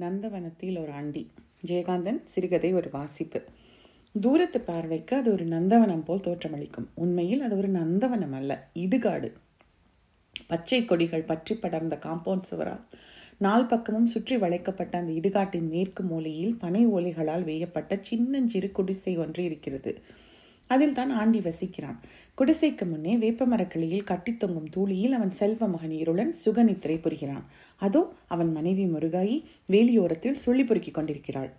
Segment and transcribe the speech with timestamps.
[0.00, 1.22] நந்தவனத்தில் ஒரு ஆண்டி.
[1.66, 3.40] ஜெயகாந்தன் சிறுகதை ஒரு வாசிப்பு.
[4.20, 6.88] தூரத்து பார்வைக்கு அது ஒரு நந்தவனம் போல் தோற்றமளிக்கும்.
[6.94, 9.30] உண்மையில் அது ஒரு நந்தவனம் அல்ல இடுகாடு.
[10.46, 12.84] பச்சை கொடிகள் பற்றி படர்ந்த காம்பவுண்ட் சுவரால்
[13.38, 19.92] நால் பக்கமும் சுற்றி வளைக்கப்பட்ட அந்த இடுகாட்டின் மேற்கு மூலையில் பனை ஓலைகளால் வேயப்பட்ட சின்னஞ்சிறு குடிசை ஒன்று இருக்கிறது.
[20.68, 21.98] அதில் தான் ஆண்டி வசிக்கிறான்.
[22.38, 27.44] குடிசைக்கு முன்னே வேப்பமரக்கிளையில் கட்டித் தொங்கும் தூளியில் அவன் செல்வ மகன் இருளன் சுகநித்திரை புரிகிறான்.
[27.76, 31.50] அதோ அவன் மனைவி முருகாயி வேலியோரத்தில் சுள்ளி பொறுக்கி கொண்டிருக்கிறாள்.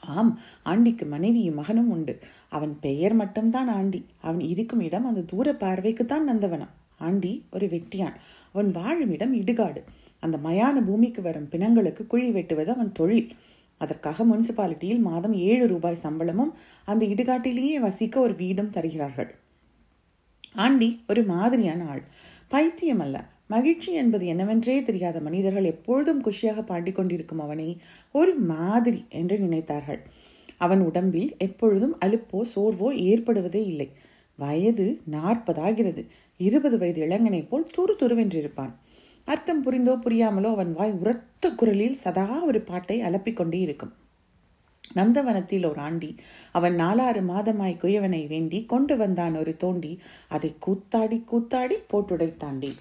[0.00, 2.18] ஆம் ஆண்டிக்கு மனைவியும் மகனும் உண்டு.
[2.48, 4.04] அவன் பெயர் மட்டும்தான் ஆண்டி.
[4.20, 6.72] அவன் இருக்கும் இடம் அந்த தூர பார்வைக்கு தான் நந்தவனம்.
[6.98, 8.14] ஆண்டி ஒரு வெட்டியான்.
[8.52, 9.82] அவன் வாழும் இடம் இடுகாடு.
[10.20, 13.32] அந்த மயான பூமிக்கு வரும் பிணங்களுக்கு குழி வெட்டுவது அவன் தொழில்.
[13.84, 16.52] அதற்காக முனிசிபாலிட்டியில் மாதம் ஏழு ரூபாய் சம்பளமும்
[16.90, 19.30] அந்த இடுகாட்டிலேயே வசிக்க ஒரு வீடும் தருகிறார்கள்.
[20.64, 22.04] ஆண்டி ஒரு மாதிரியான ஆள்.
[22.48, 23.18] பைத்தியம் அல்ல.
[23.48, 27.68] மகிழ்ச்சி என்பது என்னவென்றே தெரியாத மனிதர்கள் எப்பொழுதும் குஷியாக பாடிக்கொண்டிருக்கும் அவனை
[28.14, 30.00] ஒரு மாதிரி என்று நினைத்தார்கள்.
[30.58, 33.88] அவன் உடம்பில் எப்பொழுதும் அலுப்போ சோர்வோ ஏற்படுவதே இல்லை.
[34.38, 36.02] வயது நாற்பதாகிறது.
[36.40, 38.72] இருபது வயது இளைஞனை போல் துரு துருவென்றிருப்பான்.
[39.28, 43.92] அர்த்தம் புரிந்தோ புரியாமலோ அவன் வாய் உரத்த குரலில் சதா ஒரு பாட்டை அலப்பிக்கொண்டே இருக்கும்.
[44.94, 46.08] நந்தவனத்தில் ஒரு ஆண்டி
[46.52, 49.92] அவன் நாலாறு மாதமாய் குயவனை வேண்டி கொண்டு வந்தான் ஒரு தோண்டி.
[50.28, 52.72] அதை கூத்தாடி கூத்தாடி போட்டுடைத்தாண்டி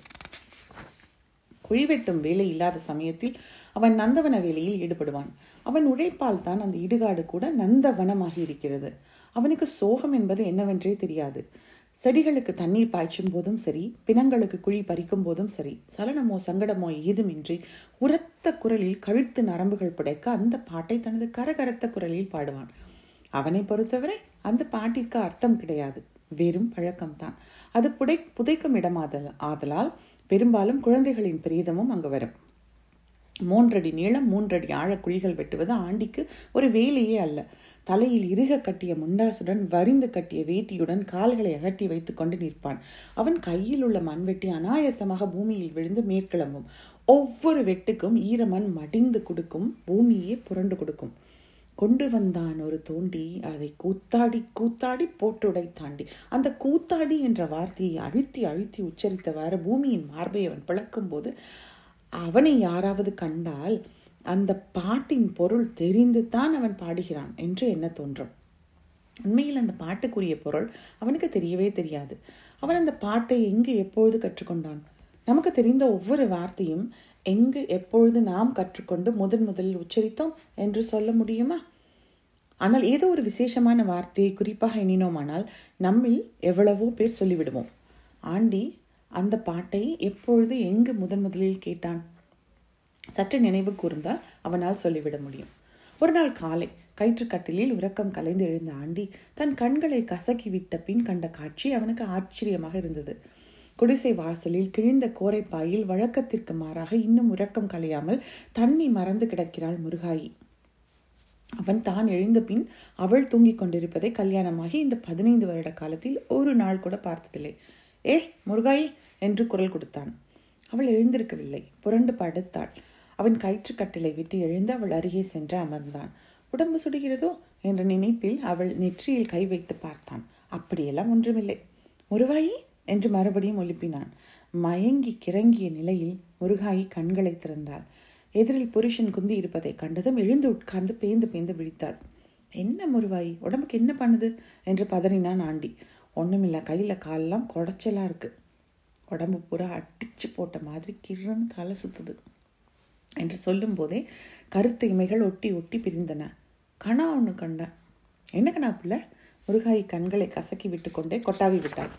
[1.65, 3.35] குழிவெட்டும் வேலை இல்லாத சமயத்தில்
[3.73, 5.29] அவன் நந்தவன வேலையில் ஈடுபடுவான்.
[5.65, 8.89] அவன் உழைப்பால் தான் அந்த இடுகாடு கூட நந்தவனமாகி இருக்கிறது.
[9.35, 11.41] அவனுக்கு சோகம் என்பது என்னவென்றே தெரியாது.
[12.03, 17.57] செடிகளுக்கு தண்ணீர் பாய்ச்சும் போதும் சரி பிணங்களுக்கு குழி பறிக்கும் போதும் சரி சலனமோ சங்கடமோ ஏதுமின்றி
[17.97, 22.71] உரத்த குரலில் கழுத்து நரம்புகள் புடைக்க அந்த பாட்டை தனது கரகரத்த குரலில் பாடுவான்.
[23.29, 26.03] அவனை பொறுத்தவரை அந்த பாட்டிற்கு அர்த்தம் கிடையாது.
[26.39, 27.35] வெறும் பழக்கம்தான்.
[27.75, 29.91] அது புடை புதைக்கும் இடமாதல் ஆதலால்
[30.27, 32.35] பெரும்பாலும் குழந்தைகளின் பிரீதமும் அங்கு வரும்.
[33.39, 37.45] மூன்றடி நீளம் மூன்றடி ஆழ குழிகள் வெட்டுவது ஆண்டிக்கு ஒரு வேலையே அல்ல.
[37.83, 42.77] தலையில் இறுக கட்டிய முண்டாசுடன் வரிந்து கட்டிய வேட்டியுடன் கால்களை அகட்டி வைத்துக் கொண்டு நிற்பான்.
[43.13, 46.67] அவன் கையில் உள்ள மண்வெட்டி அனாயசமாக பூமியில் விழுந்து மேற்கிளம்பும்.
[47.05, 51.13] ஒவ்வொரு வெட்டுக்கும் ஈரமண் மடிந்து கொடுக்கும் பூமியே புரண்டு கொடுக்கும்.
[51.75, 56.05] கொண்டு வந்தான் ஒரு தோண்டி அதை கூத்தாடி கூத்தாடி போட்டுடை தாண்டி.
[56.29, 61.37] அந்த கூத்தாடி என்ற வார்த்தையை அழுத்தி அழுத்தி உச்சரித்தவாறு பூமியின் மார்பை அவன் பிளக்கும் போது
[62.13, 63.85] அவனை யாராவது கண்டால்
[64.25, 68.29] அந்த பாட்டின் பொருள் தெரிந்து தான் அவன் பாடுகிறான் என்று என்ன தோன்றும்?
[69.23, 72.17] உண்மையில் அந்த பாட்டுக்குரிய பொருள் அவனுக்கு தெரியவே தெரியாது.
[72.59, 74.81] அவன் அந்த பாட்டை எங்கு எப்பொழுது கற்றுக்கொண்டான்?
[75.25, 76.91] நமக்கு தெரிந்த ஒவ்வொரு வார்த்தையும்
[77.23, 81.59] எங்கு எப்பொழுது நாம் கற்றுக்கொண்டு முதன் முதலில் உச்சரித்தோம் என்று சொல்ல முடியுமா?
[82.57, 85.45] ஆனால் ஏதோ ஒரு விசேஷமான வார்த்தையை குறிப்பாக எண்ணினோமானால்
[85.77, 87.69] நம்மில் எவ்வளவோ பேர் சொல்லிவிடுவோம்.
[88.23, 88.79] ஆண்டி
[89.11, 92.01] அந்த பாட்டை எப்பொழுது எங்கு முதன் முதலில் கேட்டான்?
[93.11, 95.51] சற்று நினைவு கூர்ந்தால் அவனால் சொல்லிவிட முடியும்.
[96.01, 96.67] ஒரு நாள் காலை
[96.97, 103.13] கயிற்றுக்கட்டிலில் உறக்கம் கலைந்து எழுந்த ஆண்டி தன் கண்களை கசக்கி விட்ட பின் கண்ட காட்சி அவனுக்கு ஆச்சரியமாக இருந்தது.
[103.75, 110.31] குடிசை வாசலில் கிழிந்த கோரைப்பாயில் வழக்கத்திற்கு மாறாக இன்னும் உறக்கம் கலையாமல் தண்ணி மறந்து கிடக்கிறாள் முருகாயி.
[111.49, 116.97] அவன் தான் எழுந்த பின் அவள் தூங்கிக் கொண்டிருப்பதை கல்யாணமாகி இந்த பதினைந்து வருட காலத்தில் ஒரு நாள் கூட
[116.97, 117.53] பார்த்ததில்லை.
[118.05, 120.19] ஏ முருகாயி என்று குரல் கொடுத்தான்.
[120.69, 121.63] அவள் எழுந்திருக்கவில்லை.
[121.79, 122.69] புரண்டு படுத்தாள்.
[123.15, 126.09] அவன் கயிற்றுக்கட்டிலை விட்டு எழுந்து அவள் அருகே சென்று அமர்ந்தான்.
[126.51, 127.37] உடம்பு சுடுகிறதோ?
[127.61, 130.27] என்ற நினைப்பில் அவள் நெற்றியில் கை வைத்து பார்த்தான்.
[130.49, 131.59] அப்படியெல்லாம் ஒன்றுமில்லை.
[132.11, 132.49] முருகாயி?
[132.85, 134.07] என்று மறுபடியும் ஒழுப்பினான்
[134.51, 137.83] மயங்கி கிறங்கிய நிலையில் முருகாயி கண்களை திறந்தாள்.
[138.31, 141.95] எதிரில் புருஷன் குந்தி இருப்பதை கண்டதும் எழுந்து உட்கார்ந்து பேந்து பேந்து விழித்தாள்.
[142.51, 144.37] என்ன முருவாயி உடம்புக்கு என்ன பண்ணுது?
[144.63, 145.75] என்று பதறினான் ஆண்டி.
[146.15, 148.39] ஒன்றுமில்ல கையில் காலெலாம் குடைச்சலாக இருக்குது
[149.09, 152.15] உடம்பு பூரா அடித்து போட்ட மாதிரி கிருன்னு தலை சுற்றுது
[153.15, 154.07] என்று சொல்லும்போதே
[154.49, 156.33] கருத்து இமைகள் ஒட்டி ஒட்டி பிரிந்தன.
[156.83, 157.69] கணா ஒன்று கண்டேன்.
[158.31, 158.99] என்ன கணா பிள்ளை?
[159.47, 161.89] முருகாயி கண்களை கசக்கி விட்டு கொண்டே கொட்டாவி விட்டாள்.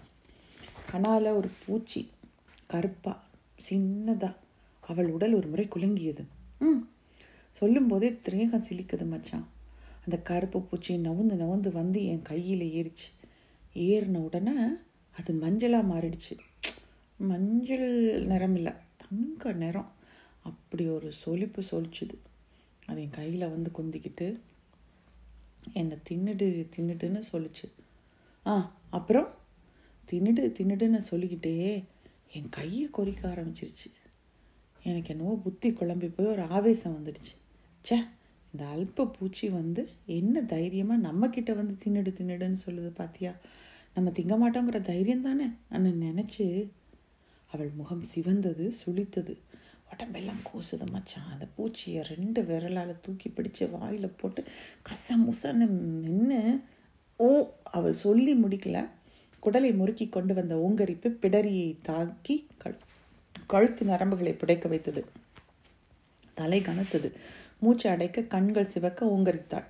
[0.93, 2.11] கணால ஒரு பூச்சி
[2.67, 3.23] கருப்பா
[3.69, 4.35] சின்னதா
[4.81, 6.25] அவள் உடல் ஒரு முறை குலுங்கியது.
[6.59, 6.89] ம்.
[7.53, 9.49] சொல்லும்போதே திரேகம் சிலிக்குது மச்சான்.
[10.05, 13.22] அந்த கருப்பு பூச்சி நவுந்து நவுந்து வந்து என் கையில் ஏறிச்சு.
[13.75, 14.53] ஏறின உடனே
[15.19, 16.39] அது மஞ்சளாக மாறிடுச்சு.
[17.17, 19.93] மஞ்சள் நிறம் இல்லை தங்க நிறம்.
[20.43, 22.15] அப்படி ஒரு சொலிப்பு சொலிச்சுது.
[22.87, 24.39] அது என் கையில் வந்து குந்திக்கிட்டு
[25.73, 27.73] என்னை தின்னுடு தின்னுடுன்னு சொல்லிச்சு.
[28.47, 29.29] ஆ அப்புறம்?
[30.11, 31.85] தின்னுடு தின்னுடுன்னு சொல்லிக்கிட்டே
[32.33, 33.91] என் கையை கொறிக்க ஆரம்பிச்சிருச்சு.
[34.83, 37.35] எனக்கு என்னவோ புத்தி குழம்பி போய் ஒரு ஆவேசம் வந்துடுச்சு.
[37.89, 38.09] ச்சே
[38.53, 43.33] இந்த அல்ப பூச்சி வந்து என்ன தைரியமாக நம்மக்கிட்ட வந்து தின்னுடு தின்னுடுன்னு சொல்லுது பாத்தியா?
[43.95, 46.71] நம்ம திங்க மாட்டோங்கிற தைரியம் தானே அண்ணன் நினச்சி
[47.53, 49.39] அவள் முகம் சிவந்தது சுளித்தது.
[49.93, 51.25] உடம்பெல்லாம் கூசுது மச்சான்.
[51.33, 54.45] அந்த பூச்சியை ரெண்டு விரலால் தூக்கி பிடிச்சு வாயில் போட்டு
[54.89, 55.67] கசமுசன்னு
[56.05, 56.61] நின்று
[57.17, 58.89] ஓ அவள் சொல்லி முடிக்கல.
[59.43, 62.77] குடலை முறுக்கி கொண்டு வந்த ஓங்கரிப்பு பிடரியை தாக்கி கழு
[63.47, 65.05] கழுத்து நரம்புகளை புடைக்க வைத்தது.
[66.35, 67.13] தலை கனத்தது.
[67.59, 69.65] மூச்சு அடைக்க கண்கள் சிவக்க ஓங்கரித்தாள்.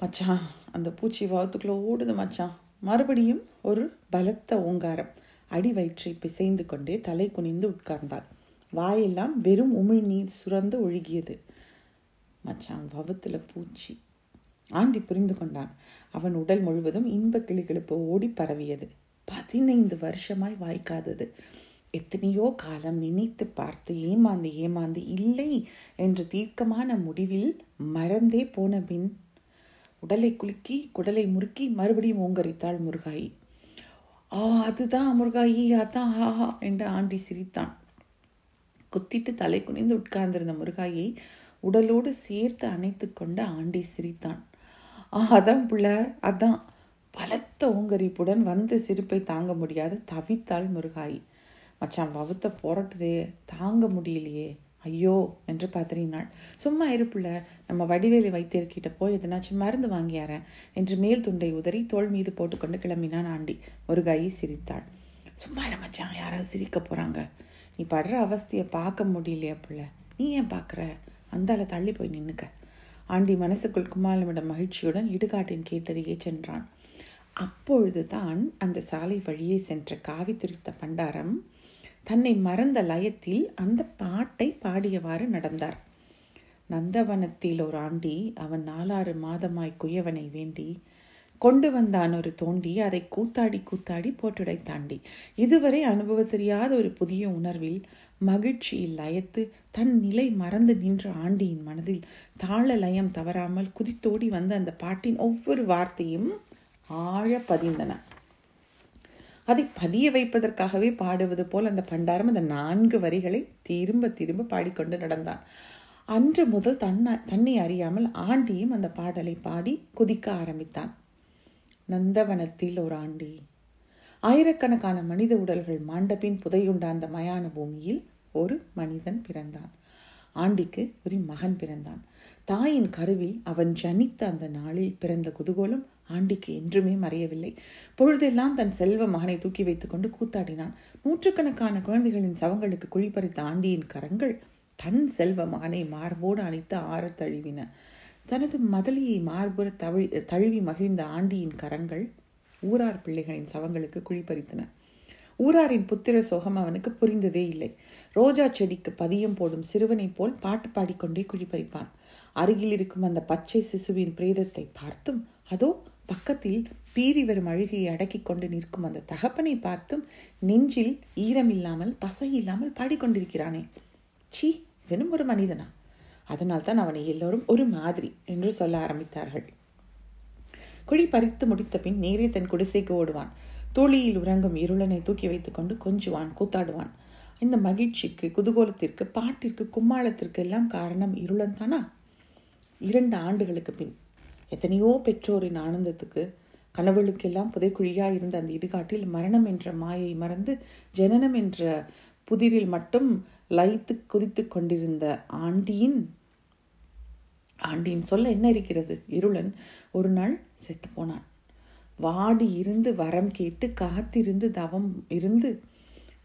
[0.00, 0.40] மச்சான்
[0.72, 2.58] அந்த பூச்சி வாத்துக்குள்ளே ஓடுது மச்சான்.
[2.80, 5.10] மறுபடியும் ஒரு பலத்த ஓங்காரம்.
[5.48, 8.22] அடி வயிற்றை பிசைந்து கொண்டே தலை குனிந்து உட்கார்ந்தாள்.
[8.70, 11.38] வாயெல்லாம் வெறும் உமிழ்நீர் சுரந்து ஒழுகியது.
[12.40, 14.00] மச்சான் வவுத்துல பூச்சி.
[14.70, 15.74] ஆண்டி புரிந்து கொண்டான்.
[16.10, 18.88] அவன் உடல் முழுவதும் இன்ப கிளிகளுப்பு ஓடி பரவியது.
[19.24, 21.30] பதினைந்து வருஷமாய் வாய்க்காதது.
[21.90, 29.16] எத்தனையோ காலம் நினைத்து பார்த்து ஏமாந்து ஏமாந்து இல்லை என்ற தீர்க்கமான முடிவில் மறந்தே போன பின்
[30.00, 33.32] உடலை குலுக்கி குடலை முறுக்கி மறுபடியும் ஓங்கரித்தாள் முருகாயி.
[34.32, 37.78] ஆ அதுதான் முருகாயி அதான் ஆஹா என்று ஆண்டி சிரித்தான்.
[38.92, 41.16] குத்திட்டு தலை குனிந்து உட்கார்ந்திருந்த முருகாயை
[41.60, 44.46] உடலோடு சேர்த்து அணைத்து கொண்டு ஆண்டி சிரித்தான்.
[45.12, 46.60] ஆ அதான் புள்ள அதான்.
[47.10, 51.20] பலத்த ஓங்கரிப்புடன் வந்து சிரிப்பை தாங்க முடியாது தவித்தாள் முருகாயி.
[51.78, 54.56] மச்சான் வவுத்த புரட்டுதே தாங்க முடியலையே.
[54.84, 56.28] ஐயோ என்று பதறினாள்.
[56.56, 62.32] சும்மா இருப்புள்ள நம்ம வடிவேலி வைத்தியர்கிட்ட போய் எதனாச்சும் மருந்து வாங்கியாரேன் என்று மேல் துண்டை உதறி தோள் மீது
[62.32, 63.56] போட்டுக்கொண்டு கிளம்பினான் ஆண்டி.
[63.86, 64.86] ஒரு கை சிரித்தாள்.
[65.32, 67.20] சும்மா மச்சான் யாராவது சிரிக்க போகிறாங்க
[67.76, 69.82] நீ படுற அவஸ்தையை பார்க்க முடியலையா புள்ள.
[70.16, 70.82] நீ ஏன் பார்க்குற?
[71.32, 72.44] அந்தால தள்ளி போய் நின்னுக்க.
[73.06, 76.68] ஆண்டி மனசுக்குள் குமாலமிடம் மகிழ்ச்சியுடன் இடுகாட்டின் கேட்டறியே சென்றான்.
[77.32, 81.32] அப்பொழுதுதான் அந்த சாலை வழியே சென்ற காவி திருத்த பண்டாரம்
[82.04, 85.78] தன்னை மறந்த லயத்தில் அந்த பாட்டை பாடியவாறு நடந்தார்.
[86.70, 90.68] நந்தவனத்தில் ஒரு ஆண்டி அவன் நாலாறு மாதமாய் குயவனை வேண்டி
[91.42, 94.98] கொண்டு வந்தான் ஒரு தோண்டி அதை கூத்தாடி கூத்தாடி போட்டுடை தாண்டி
[95.34, 97.80] இதுவரை அனுபவ தெரியாத ஒரு புதிய உணர்வில்
[98.20, 102.02] மகிழ்ச்சியில் லயத்து தன் நிலை மறந்து நின்ற ஆண்டியின் மனதில்
[102.36, 106.30] தாள லயம் தவறாமல் குதித்தோடி வந்த அந்த பாட்டின் ஒவ்வொரு வார்த்தையும்
[106.90, 107.92] ஆழ பதிந்தன.
[109.50, 115.42] அதை பதிய வைப்பதற்காகவே பாடுவது போல் அந்த பண்டாரம் அந்த நான்கு வரிகளை திரும்ப திரும்ப பாடிக்கொண்டு நடந்தான்.
[116.08, 120.92] அன்று முதல் தன்னை தன்னை அறியாமல் ஆண்டியும் அந்த பாடலை பாடி குதிக்க ஆரம்பித்தான்.
[121.88, 123.30] நந்தவனத்தில் ஒரு ஆண்டி.
[124.22, 128.00] ஆயிரக்கணக்கான மனித உடல்கள் மாண்டபின் புதையுண்ட அந்த மயான பூமியில்
[128.32, 129.70] ஒரு மனிதன் பிறந்தான்.
[130.36, 132.02] ஆண்டிக்கு ஒரு மகன் பிறந்தான்.
[132.44, 135.84] தாயின் கருவில் அவன் ஜனித்த அந்த நாளில் பிறந்த குதூகோலம்
[136.16, 137.52] ஆண்டிக்கு என்றுமே மறையவில்லை.
[137.98, 140.74] பொழுதெல்லாம் தன் செல்வ மகனை தூக்கி வைத்துக்கொண்டு கூத்தாடினான்.
[141.02, 144.34] நூற்றுக்கணக்கான குழந்தைகளின் சவங்களுக்கு குழிப்பறித்த ஆண்டியின் கரங்கள்
[144.78, 147.60] தன் செல்வ மகனை மார்போடு அணைத்து ஆற தழுவின.
[148.26, 152.04] தனது மதலியை மார்புற தவி தழுவி மகிழ்ந்த ஆண்டியின் கரங்கள்
[152.62, 154.66] ஊரார் பிள்ளைகளின் சவங்களுக்கு குழிப்பறித்தன
[155.38, 157.68] ஊராரின் புத்திர சோகம் அவனுக்கு புரிந்ததே இல்லை.
[158.16, 161.88] ரோஜா செடிக்கு பதியம் போடும் சிறுவனைப் போல் பாட்டு பாடிக்கொண்டே குழிப்பறிப்பான்
[162.36, 165.70] அருகில் இருக்கும் அந்த பச்சை சிசுவின் பிரேதத்தை பார்த்தும் அதோ
[166.10, 166.60] பக்கத்தில்
[166.94, 170.04] பீறி வரும் அழுகையை அடக்கி கொண்டு நிற்கும் அந்த தகப்பனை பார்த்தும்
[170.40, 173.62] நெஞ்சில் ஈரமில்லாமல் பசை இல்லாமல் பாடிக்கொண்டிருக்கிறானே.
[174.32, 174.48] சீ
[174.88, 175.66] வெறும் ஒரு மனிதனா?
[176.24, 179.46] அதனால் தான் அவனை எல்லோரும் ஒரு மாதிரி என்று சொல்ல ஆரம்பித்தார்கள்.
[180.84, 183.32] குழி பறித்து முடித்த பின் நேரே தன் குடிசைக்கு ஓடுவான்.
[183.72, 186.92] தோழியில் உறங்கும் இருளனை தூக்கி வைத்துக்கொண்டு கொஞ்சுவான் கூத்தாடுவான்.
[187.38, 191.80] இந்த மகிழ்ச்சிக்கு குதூகோலத்திற்கு பாட்டிற்கு கும்மாளத்திற்கு எல்லாம் காரணம் இருளன் தானா?
[192.80, 193.94] இரண்டு ஆண்டுகளுக்கு பின்.
[194.50, 196.22] எத்தனையோ பெற்றோரின் ஆனந்தத்துக்கு
[196.74, 200.52] கனவுகளுக்கெல்லாம் புதைக்குழியாக இருந்த அந்த இடுகாட்டில் மரணம் என்ற மாயை மறந்து
[200.94, 201.88] ஜனனம் என்ற
[202.24, 203.08] புதிரில் மட்டும்
[203.50, 205.04] லயித்து குதித்து கொண்டிருந்த
[205.40, 205.98] ஆண்டியின்
[207.58, 208.94] ஆண்டியின் சொல்ல என்ன இருக்கிறது?
[209.08, 209.50] இருளன்
[209.92, 211.24] ஒரு நாள் செத்து போனான்.
[211.98, 215.48] வாடி இருந்து வரம் கேட்டு காத்திருந்து தவம் இருந்து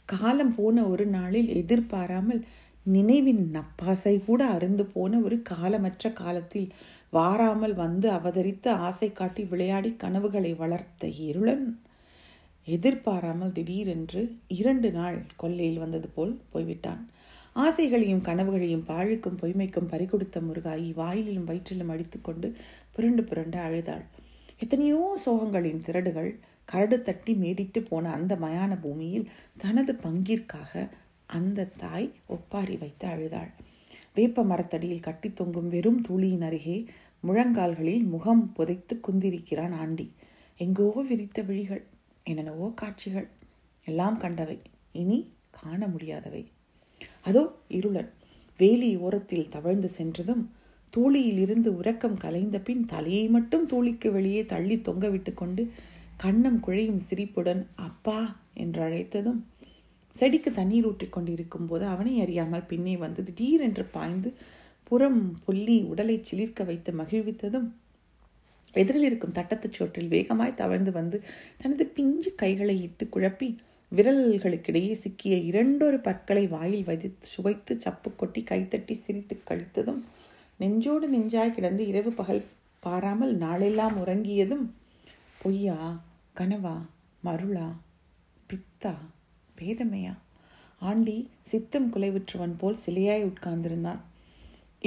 [0.05, 2.41] காலம் போன ஒரு நாளில் எதிர்பாராமல்
[2.85, 6.67] நினைவின் நப்பாசை கூட அருந்து போன ஒரு காலமற்ற காலத்தில்
[7.15, 11.65] வாராமல் வந்து அவதரித்து ஆசை காட்டி விளையாடி கனவுகளை வளர்த்த இருளன்.
[12.67, 14.21] எதிர்பாராமல் திடீரென்று
[14.59, 17.01] இரண்டு நாள் கொல்லையில் வந்தது போல் போய்விட்டான்.
[17.55, 22.47] ஆசைகளையும் கனவுகளையும் பாழுக்கும் பொய்மைக்கும் பறிகொடுத்த முருகாயி வாயிலும் வயிற்றிலும் அடித்துக்கொண்டு
[22.95, 24.05] புரண்டு புரண்டு அழுதாள்.
[24.59, 26.31] எத்தனையோ சோகங்களின் திரடுகள்
[26.65, 30.71] கரடு தட்டி மேடிட்டு போன அந்த மயான பூமியில் தனது பங்கிற்காக
[31.29, 33.51] அந்த தாய் ஒப்பாரி வைத்து அழுதாள்.
[34.13, 36.77] வேப்ப மரத்தடியில் கட்டி தொங்கும் வெறும் தூளியின் அருகே
[37.25, 40.07] முழங்கால்களில் முகம் புதைத்து குந்திருக்கிறான் ஆண்டி.
[40.59, 41.83] எங்கோ விரித்த விழிகள்
[42.23, 43.27] என்னென்னவோ காட்சிகள்
[43.87, 44.57] எல்லாம் கண்டவை.
[44.91, 45.17] இனி
[45.49, 46.43] காண முடியாதவை.
[47.21, 48.11] அதோ இருளன்
[48.59, 50.43] வேலி ஓரத்தில் தவழ்ந்து சென்றதும்
[50.93, 55.63] தூளியில் இருந்து உறக்கம் கலைந்த பின் தலையை மட்டும் தூளிக்கு வெளியே தள்ளி தொங்கவிட்டு கொண்டு
[56.23, 58.19] கண்ணம் குழையும் சிரிப்புடன் அப்பா
[58.53, 59.41] என்று அழைத்ததும்
[60.15, 64.29] செடிக்கு தண்ணீர் ஊற்றிக் கொண்டிருக்கும் போது அவனை அறியாமல் பின்னே வந்து திடீரென்று பாய்ந்து
[64.87, 67.67] புறம் புள்ளி உடலை சிலிர்க்க வைத்து மகிழ்வித்ததும்
[68.73, 71.23] எதிரில் இருக்கும் தட்டத்துச் சோற்றில் வேகமாய் தவழ்ந்து வந்து
[71.57, 73.47] தனது பிஞ்சு கைகளை இட்டு குழப்பி
[73.91, 80.01] விரல்களுக்கிடையே சிக்கிய இரண்டொரு பற்களை வாயில் வைத்து சுவைத்து சப்பு கொட்டி கைத்தட்டி சிரித்து கழித்ததும்
[80.57, 82.43] நெஞ்சோடு நெஞ்சாய் கிடந்து இரவு பகல்
[82.79, 84.65] பாராமல் நாளெல்லாம் உறங்கியதும்
[85.41, 85.77] பொய்யா
[86.35, 86.75] கனவா
[87.23, 87.67] மருளா
[88.49, 88.93] பித்தா
[89.57, 90.13] பேதமையா?
[90.81, 94.01] ஆண்டி சித்தம் குலைவுற்றவன் போல் சிலையாய் உட்கார்ந்திருந்தான்.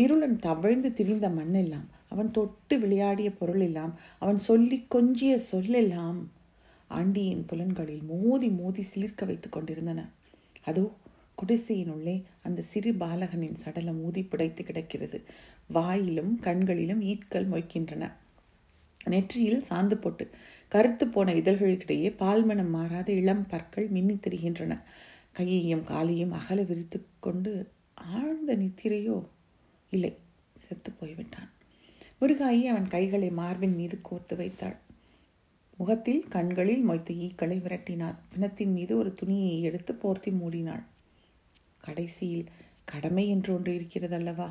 [0.03, 6.19] இருளன் தவழ்ந்து திரிந்த மண்ணெல்லாம் அவன் தொட்டு விளையாடிய பொருளெல்லாம் அவன் சொல்லி கொஞ்சிய சொல்லெல்லாம்
[6.91, 10.01] ஆண்டியின் புலன்களில் மோதி மோதி சிலிர்க்க வைத்துக் கொண்டிருந்தன.
[10.65, 10.85] அதோ
[11.35, 15.19] குடிசையின் உள்ளே அந்த சிறு பாலகனின் சடலம் ஊதி பிடைத்து கிடக்கிறது.
[15.73, 18.05] வாயிலும் கண்களிலும் ஈட்கள் மொய்க்கின்றன.
[19.05, 20.25] நெற்றியில் சாந்து போட்டு
[20.73, 24.73] கருத்து போன இதழ்களுக்கிடையே பால்மனம் மாறாத இளம் பற்கள் மின்னி திரிகின்றன.
[25.33, 27.53] கையையும் காலையும் அகல விரித்து கொண்டு
[28.15, 29.19] ஆழ்ந்த நித்திரையோ
[29.91, 30.13] இல்லை
[30.59, 31.49] செத்து போய்விட்டான்.
[32.21, 34.77] முருகாயி அவன் கைகளை மார்பின் மீது கோர்த்து வைத்தாள்.
[35.77, 38.17] முகத்தில் கண்களில் மொய்த்த ஈக்களை விரட்டினாள்.
[38.33, 40.83] பிணத்தின் மீது ஒரு துணியை எடுத்து போர்த்தி மூடினாள்.
[41.81, 42.49] கடைசியில்
[42.85, 44.49] கடமை என்று ஒன்று இருக்கிறதல்லவா?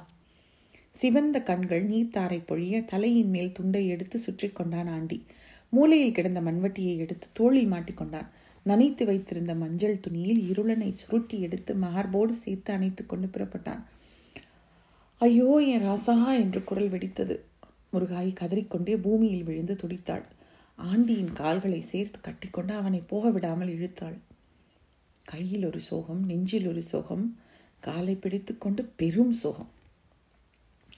[0.95, 5.25] சிவந்த கண்கள் நீர்த்தாரை பொழிய தலையின் மேல் துண்டை எடுத்து சுற்றி கொண்டான் ஆண்டி.
[5.69, 8.29] மூலையில் கிடந்த மண்வட்டியை எடுத்து தோளில் மாட்டிக்கொண்டான்
[8.65, 13.83] நனைத்து வைத்திருந்த மஞ்சள் துணியில் இருளனை சுருட்டி எடுத்து மார்போடு சேர்த்து அணைத்து கொண்டு புறப்பட்டான்.
[15.21, 17.35] ஐயோ என் ராசா என்று குரல் வெடித்தது.
[17.93, 20.25] முருகாய் கதறிக்கொண்டே பூமியில் விழுந்து துடித்தாள்.
[20.77, 24.17] ஆண்டியின் கால்களை சேர்த்து கட்டிக்கொண்டு அவனை போக விடாமல் இழுத்தாள்.
[25.25, 27.25] கையில் ஒரு சோகம் நெஞ்சில் ஒரு சோகம்
[27.79, 29.71] காலை பிடித்துக்கொண்டு பெரும் சோகம்.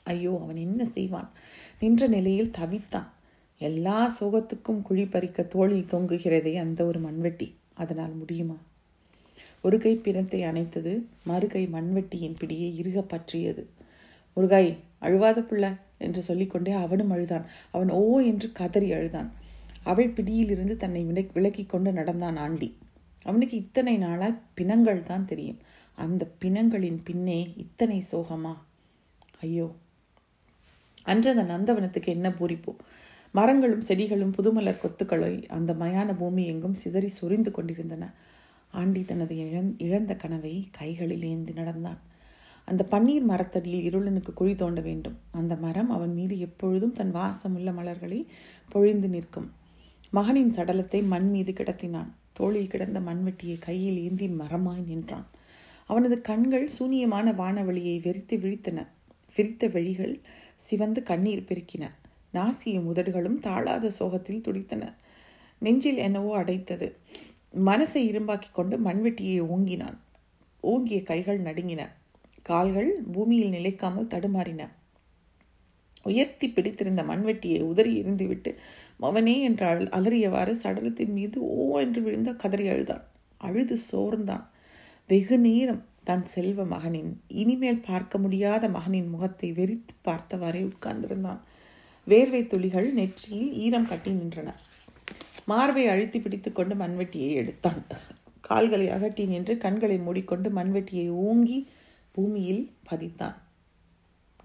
[0.04, 1.32] ஐயோ அவன் என்ன செய்வான்?
[1.80, 3.10] நின்ற நிலையில் தவித்தான்.
[3.58, 7.54] எல்லா சோகத்துக்கும் குழி பறிக்க தோளில் தொங்குகிறதே அந்த ஒரு மண்வெட்டி.
[7.74, 8.58] அதனால் முடியுமா?
[9.62, 10.94] ஒரு கை பிணத்தை அணைத்தது
[11.28, 13.64] மறுகை மண்வெட்டியின் பிடியை இறுக பற்றியது.
[14.40, 17.46] முருகாய் அழுவாத புள்ள என்று சொல்லிக்கொண்டே அவனும் அழுதான்.
[17.72, 19.30] அவன் ஓ என்று கதறி அழுதான்.
[19.84, 22.70] அவள் பிடியிலிருந்து தன்னை விலை விலக்கி கொண்டு நடந்தான் ஆண்டி.
[23.24, 25.60] அவனுக்கு இத்தனை நாளாய் பிணங்கள் தான் தெரியும்.
[25.96, 28.54] அந்த பிணங்களின் பின்னே இத்தனை சோகமா?
[29.40, 29.76] ஐயோ!
[31.04, 32.76] அன்று அந்த நந்தவனத்துக்கு என்ன பூரிப்போ?
[33.32, 38.14] மரங்களும் செடிகளும் புதுமலர் கொத்துக்களை அந்த மயான பூமி எங்கும் சிதறி சொரிந்து கொண்டிருந்தன.
[38.72, 42.00] ஆண்டி தனது இழந் இழந்த கனவை கைகளில் ஏந்தி நடந்தான்.
[42.70, 45.18] அந்த பன்னீர் மரத்தடியில் இருளனுக்கு குழி தோண்ட வேண்டும்.
[45.32, 48.28] அந்த மரம் அவன் மீது எப்பொழுதும் தன் வாசமுள்ள மலர்களை
[48.70, 49.52] பொழிந்து நிற்கும்.
[50.10, 52.12] மகனின் சடலத்தை மண் மீது கிடத்தினான்.
[52.34, 55.28] தோளில் கிடந்த மண்வெட்டியை கையில் ஏந்தி மரமாய் நின்றான்.
[55.86, 58.88] அவனது கண்கள் சூனியமான வானவெளியை வெறித்து விழித்தன.
[59.36, 60.20] விரித்த வழிகள்
[60.56, 61.86] சிவந்து கண்ணீர் பெருக்கின.
[62.34, 64.94] நாசிய முதடுகளும் தாழாத சோகத்தில் துடித்தன.
[65.58, 66.88] நெஞ்சில் என்னவோ அடைத்தது.
[67.66, 69.98] மனசை இரும்பாக்கி கொண்டு மண்வெட்டியை ஓங்கினான்.
[70.60, 71.82] ஓங்கிய கைகள் நடுங்கின.
[72.50, 74.62] கால்கள் பூமியில் நிலைக்காமல் தடுமாறின.
[76.04, 78.52] உயர்த்தி பிடித்திருந்த மண்வெட்டியை உதறி எறிந்துவிட்டு
[79.02, 83.04] மவனே என்று அழ அலறியவாறு சடலத்தின் மீது ஓ என்று விழுந்த கதறி அழுதான்.
[83.42, 84.46] அழுது சோர்ந்தான்.
[85.10, 91.42] வெகு நேரம் தன் செல்வ மகனின் இனிமேல் பார்க்க முடியாத மகனின் முகத்தை வெறித்து பார்த்தவாறே உட்கார்ந்திருந்தான்.
[92.08, 94.50] வேர்வை துளிகள் நெற்றியில் ஈரம் கட்டி நின்றன.
[95.46, 97.82] மார்பை அழுத்தி பிடித்து கொண்டு மண்வெட்டியை எடுத்தான்.
[98.48, 101.58] கால்களை அகட்டி நின்று கண்களை மூடிக்கொண்டு மண்வெட்டியை ஓங்கி
[102.12, 103.38] பூமியில் பதித்தான்.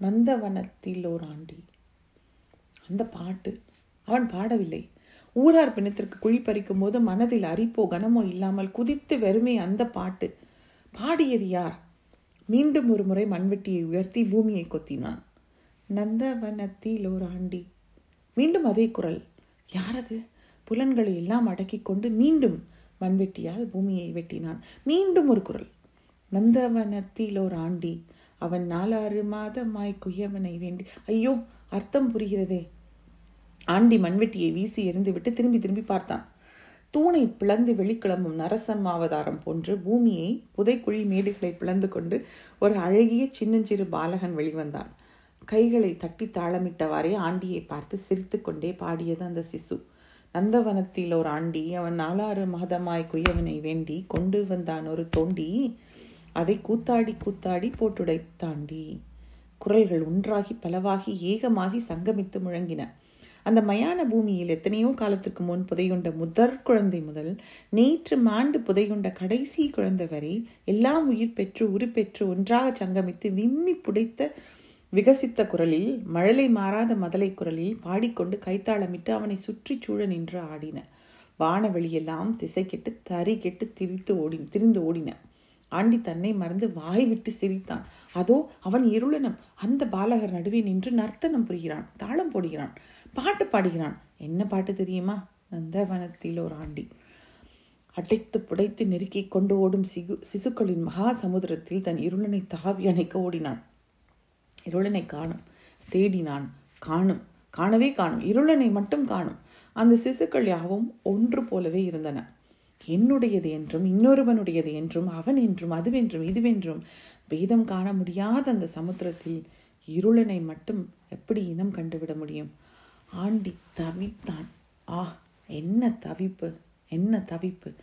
[0.01, 1.63] நந்தவனத்தில் ஓர் ஆண்டி
[2.87, 3.61] அந்த பாட்டு
[4.03, 4.89] அவன் பாடவில்லை.
[5.33, 10.37] ஊரார் பிணத்திற்கு குழி பறிக்கும் போது மனதில் அரிப்போ கனமோ இல்லாமல் குதித்து வெறுமை அந்த பாட்டு.
[10.91, 11.79] பாடியது யார்?
[12.45, 15.21] மீண்டும் ஒரு முறை மண்வெட்டியை உயர்த்தி பூமியை கொத்தினான்.
[15.95, 17.61] நந்தவனத்தில் ஒரு ஆண்டி
[18.33, 19.23] மீண்டும் அதே குரல்.
[19.73, 20.17] யாரது?
[20.63, 22.67] புலன்களை எல்லாம் அடக்கி கொண்டு மீண்டும்
[23.01, 24.59] மண்வெட்டியால் பூமியை வெட்டினான்.
[24.83, 25.67] மீண்டும் ஒரு குரல்.
[26.31, 28.05] நந்தவனத்தில் ஓர் ஆண்டி.
[28.37, 30.85] அவன் நாலாறு மாதமாய் குயவனை வேண்டி.
[31.05, 31.33] ஐயோ
[31.69, 32.67] அர்த்தம் புரிகிறதே.
[33.65, 36.25] ஆண்டி மண்வெட்டியை வீசி எறிந்துவிட்டு திரும்பி திரும்பி பார்த்தான்.
[36.89, 42.25] தூணை பிளந்து வெளிக்கிளம்பும் நரசம்மாவதாரம் போன்று பூமியை புதைக்குழி மேடுகளை பிளந்து கொண்டு
[42.59, 44.91] ஒரு அழகிய சின்னஞ்சிறு பாலகன் வெளிவந்தான்.
[45.45, 49.81] கைகளை தட்டி தாளமிட்டவாறே ஆண்டியை பார்த்து சிரித்து கொண்டே பாடியது அந்த சிசு.
[50.33, 55.77] நந்தவனத்தில் ஒரு ஆண்டி அவன் நாலாறு மாதமாய் குயவனை வேண்டி கொண்டு வந்தான் ஒரு தோண்டி.
[56.41, 58.85] அதை கூத்தாடி கூத்தாடி போட்டுடை தாண்டி
[59.61, 62.81] குரல்கள் ஒன்றாகி பலவாகி ஏகமாகி சங்கமித்து முழங்கின.
[63.43, 67.31] அந்த மயான பூமியில் எத்தனையோ காலத்திற்கு முன் புதையுண்ட முதற் குழந்தை முதல்
[67.69, 70.33] நேற்று மாண்டு புதையுண்ட கடைசி குழந்தை வரை
[70.65, 74.29] எல்லாம் உயிர் பெற்று உருப்பெற்று ஒன்றாக சங்கமித்து விம்மி புடைத்த
[74.93, 80.77] விகசித்த குரலில் மழலை மாறாத மதலை குரலில் பாடிக்கொண்டு கைத்தாளமிட்டு அவனை சுற்றி சூழ நின்று ஆடின.
[81.39, 85.11] வானவெளியெல்லாம் திசை கெட்டு தறி கெட்டு திரித்து ஓடி திரிந்து ஓடின.
[85.67, 87.85] ஆண்டி தன்னை மறந்து வாய் விட்டு சிரித்தான்.
[88.13, 92.75] அதோ அவன் இருளனம் அந்த பாலகர் நடுவே நின்று நர்த்தனம் புரிகிறான் தாளம் போடுகிறான்
[93.13, 93.97] பாட்டு பாடுகிறான்.
[94.17, 95.27] என்ன பாட்டு தெரியுமா?
[95.51, 96.87] நந்தவனத்தில் ஒரு ஆண்டி.
[97.95, 103.61] அடைத்து புடைத்து நெருக்கி கொண்டு ஓடும் சிகு சிசுக்களின் மகா சமுத்திரத்தில் தன் இருளனை தாவி அணைக்க ஓடினான்.
[104.69, 105.43] இருளனை காணும்
[105.91, 106.45] தேடினான்
[106.79, 109.37] காணும் காணவே காணும் இருளனை மட்டும் காணும்.
[109.73, 112.33] அந்த சிசுக்கள் யாவும் ஒன்று போலவே இருந்தன.
[112.87, 116.81] என்னுடையது என்றும் இன்னொருவனுடையது என்றும் அவன் என்றும் அதுவென்றும் இதுவென்றும்
[117.27, 119.43] பேதம் காண முடியாத அந்த சமுத்திரத்தில்
[119.87, 122.51] இருளனை மட்டும் எப்படி இனம் கண்டுவிட முடியும்?
[123.05, 124.47] ஆண்டி தவித்தான்.
[124.89, 126.53] ஆ என்ன தவிப்பு
[126.89, 127.73] என்ன தவிப்பு.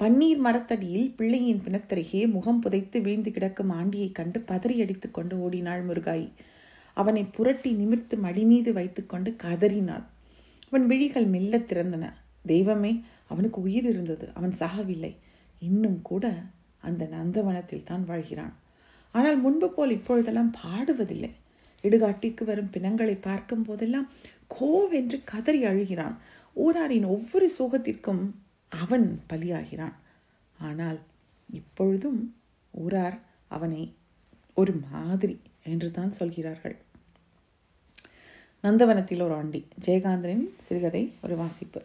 [0.00, 6.28] பன்னீர் மரத்தடியில் பிள்ளையின் பிணத்தருகே முகம் புதைத்து வீழ்ந்து கிடக்கும் ஆண்டியை கண்டு பதறி அடித்து கொண்டு ஓடினாள் முருகாய்.
[6.92, 10.04] அவனை புரட்டி நிமிர்த்து மடி மீது வைத்துக்கொண்டு கதறினாள்.
[10.66, 12.12] அவன் விழிகள் மெல்ல திறந்தன.
[12.46, 15.12] தெய்வமே அவனுக்கு உயிர் இருந்தது அவன் சாகவில்லை.
[15.58, 16.24] இன்னும் கூட
[16.88, 18.54] அந்த நந்தவனத்தில் தான் வாழ்கிறான்.
[19.14, 21.30] ஆனால் முன்பு போல் இப்பொழுதெல்லாம் பாடுவதில்லை.
[21.84, 24.08] இடுகாட்டிற்கு வரும் பிணங்களை பார்க்கும் போதெல்லாம்
[24.56, 26.16] கோவென்று கதறி அழுகிறான்.
[26.56, 28.22] ஊராரின் ஒவ்வொரு சோகத்திற்கும்
[28.72, 29.96] அவன் பலியாகிறான்.
[30.58, 30.98] ஆனால்
[31.48, 32.20] இப்பொழுதும்
[32.74, 33.18] ஊரார்
[33.56, 33.82] அவனை
[34.54, 36.76] ஒரு மாதிரி என்று தான் சொல்கிறார்கள்.
[38.64, 41.80] நந்தவனத்தில் ஒரு ஆண்டி ஜெயகாந்தனின் சிறுகதை ஒரு வாசிப்பு.